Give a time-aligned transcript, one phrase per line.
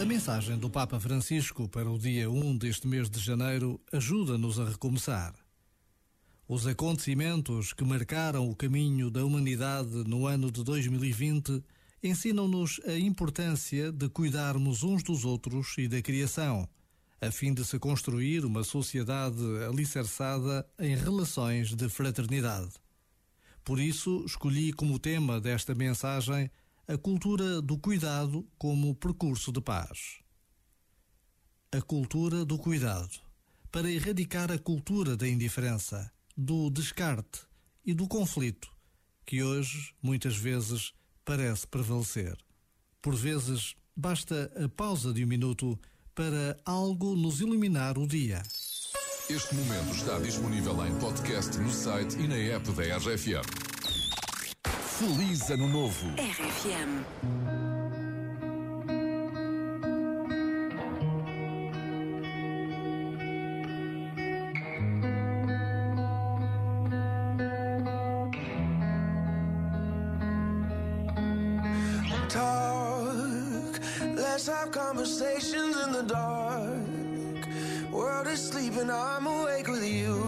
[0.00, 4.64] A mensagem do Papa Francisco para o dia 1 deste mês de janeiro ajuda-nos a
[4.64, 5.34] recomeçar.
[6.46, 11.64] Os acontecimentos que marcaram o caminho da humanidade no ano de 2020
[12.00, 16.68] ensinam-nos a importância de cuidarmos uns dos outros e da criação,
[17.20, 22.70] a fim de se construir uma sociedade alicerçada em relações de fraternidade.
[23.64, 26.48] Por isso, escolhi como tema desta mensagem
[26.90, 30.20] a cultura do cuidado como percurso de paz.
[31.70, 33.20] A cultura do cuidado
[33.70, 37.40] para erradicar a cultura da indiferença, do descarte
[37.84, 38.70] e do conflito
[39.26, 40.94] que hoje, muitas vezes,
[41.26, 42.38] parece prevalecer.
[43.02, 45.78] Por vezes, basta a pausa de um minuto
[46.14, 48.42] para algo nos iluminar o dia.
[49.28, 53.67] Este momento está disponível em podcast no site e na app da RFM.
[54.98, 56.08] Feliz Ano Novo.
[56.16, 57.04] RFM.
[72.28, 73.78] Talk,
[74.16, 77.92] let's have conversations in the dark.
[77.92, 80.27] World is sleeping, I'm awake with you.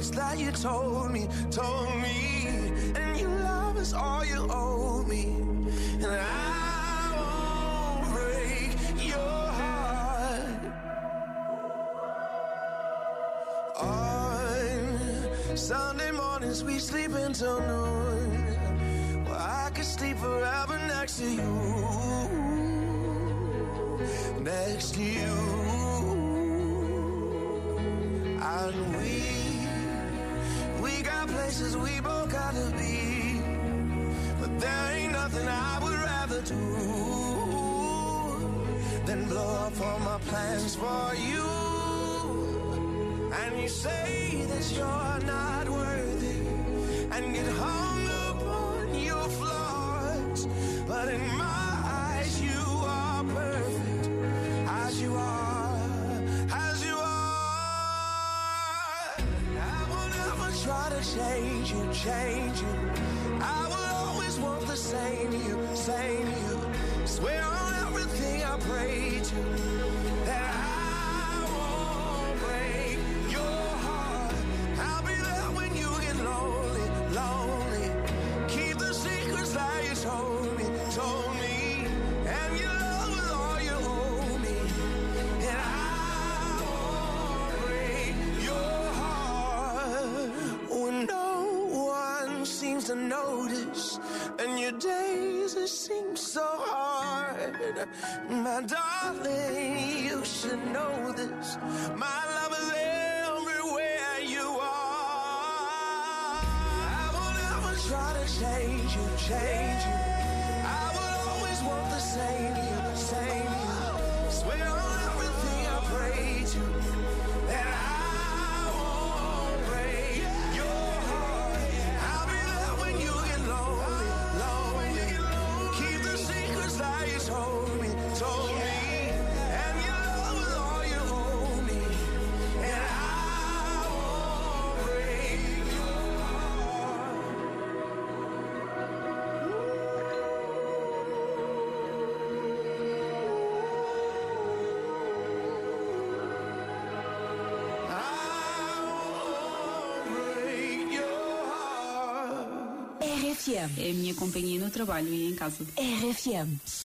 [0.00, 2.48] secrets that you told me, told me.
[2.96, 5.24] And your love is all you owe me.
[6.02, 8.72] And I won't break
[9.06, 10.60] your heart.
[13.76, 18.40] On Sunday mornings we sleep until noon.
[19.40, 21.52] I could sleep forever next to you.
[24.40, 25.34] Next to you.
[28.42, 29.22] And we,
[30.82, 33.40] we got places we both gotta be.
[34.40, 36.64] But there ain't nothing I would rather do
[39.06, 41.48] than blow up all my plans for you.
[43.40, 46.40] And you say that you're not worthy,
[47.10, 47.79] and get hung
[51.10, 54.08] in my eyes, you are perfect
[54.66, 55.78] as you are,
[56.52, 58.36] as you are.
[59.58, 62.74] I will never try to change you, change you.
[63.40, 67.06] I will always want the same you, same you.
[67.06, 69.99] Swear on everything I pray to
[92.80, 93.98] seems to notice,
[94.38, 97.88] and your days it seem so hard.
[98.28, 101.58] My darling, you should know this.
[101.96, 106.40] My love is everywhere you are.
[106.88, 109.99] I will never try to change you, change you.
[153.20, 153.78] RFM.
[153.78, 155.66] É a minha companhia no trabalho e em casa.
[155.76, 156.56] RFM.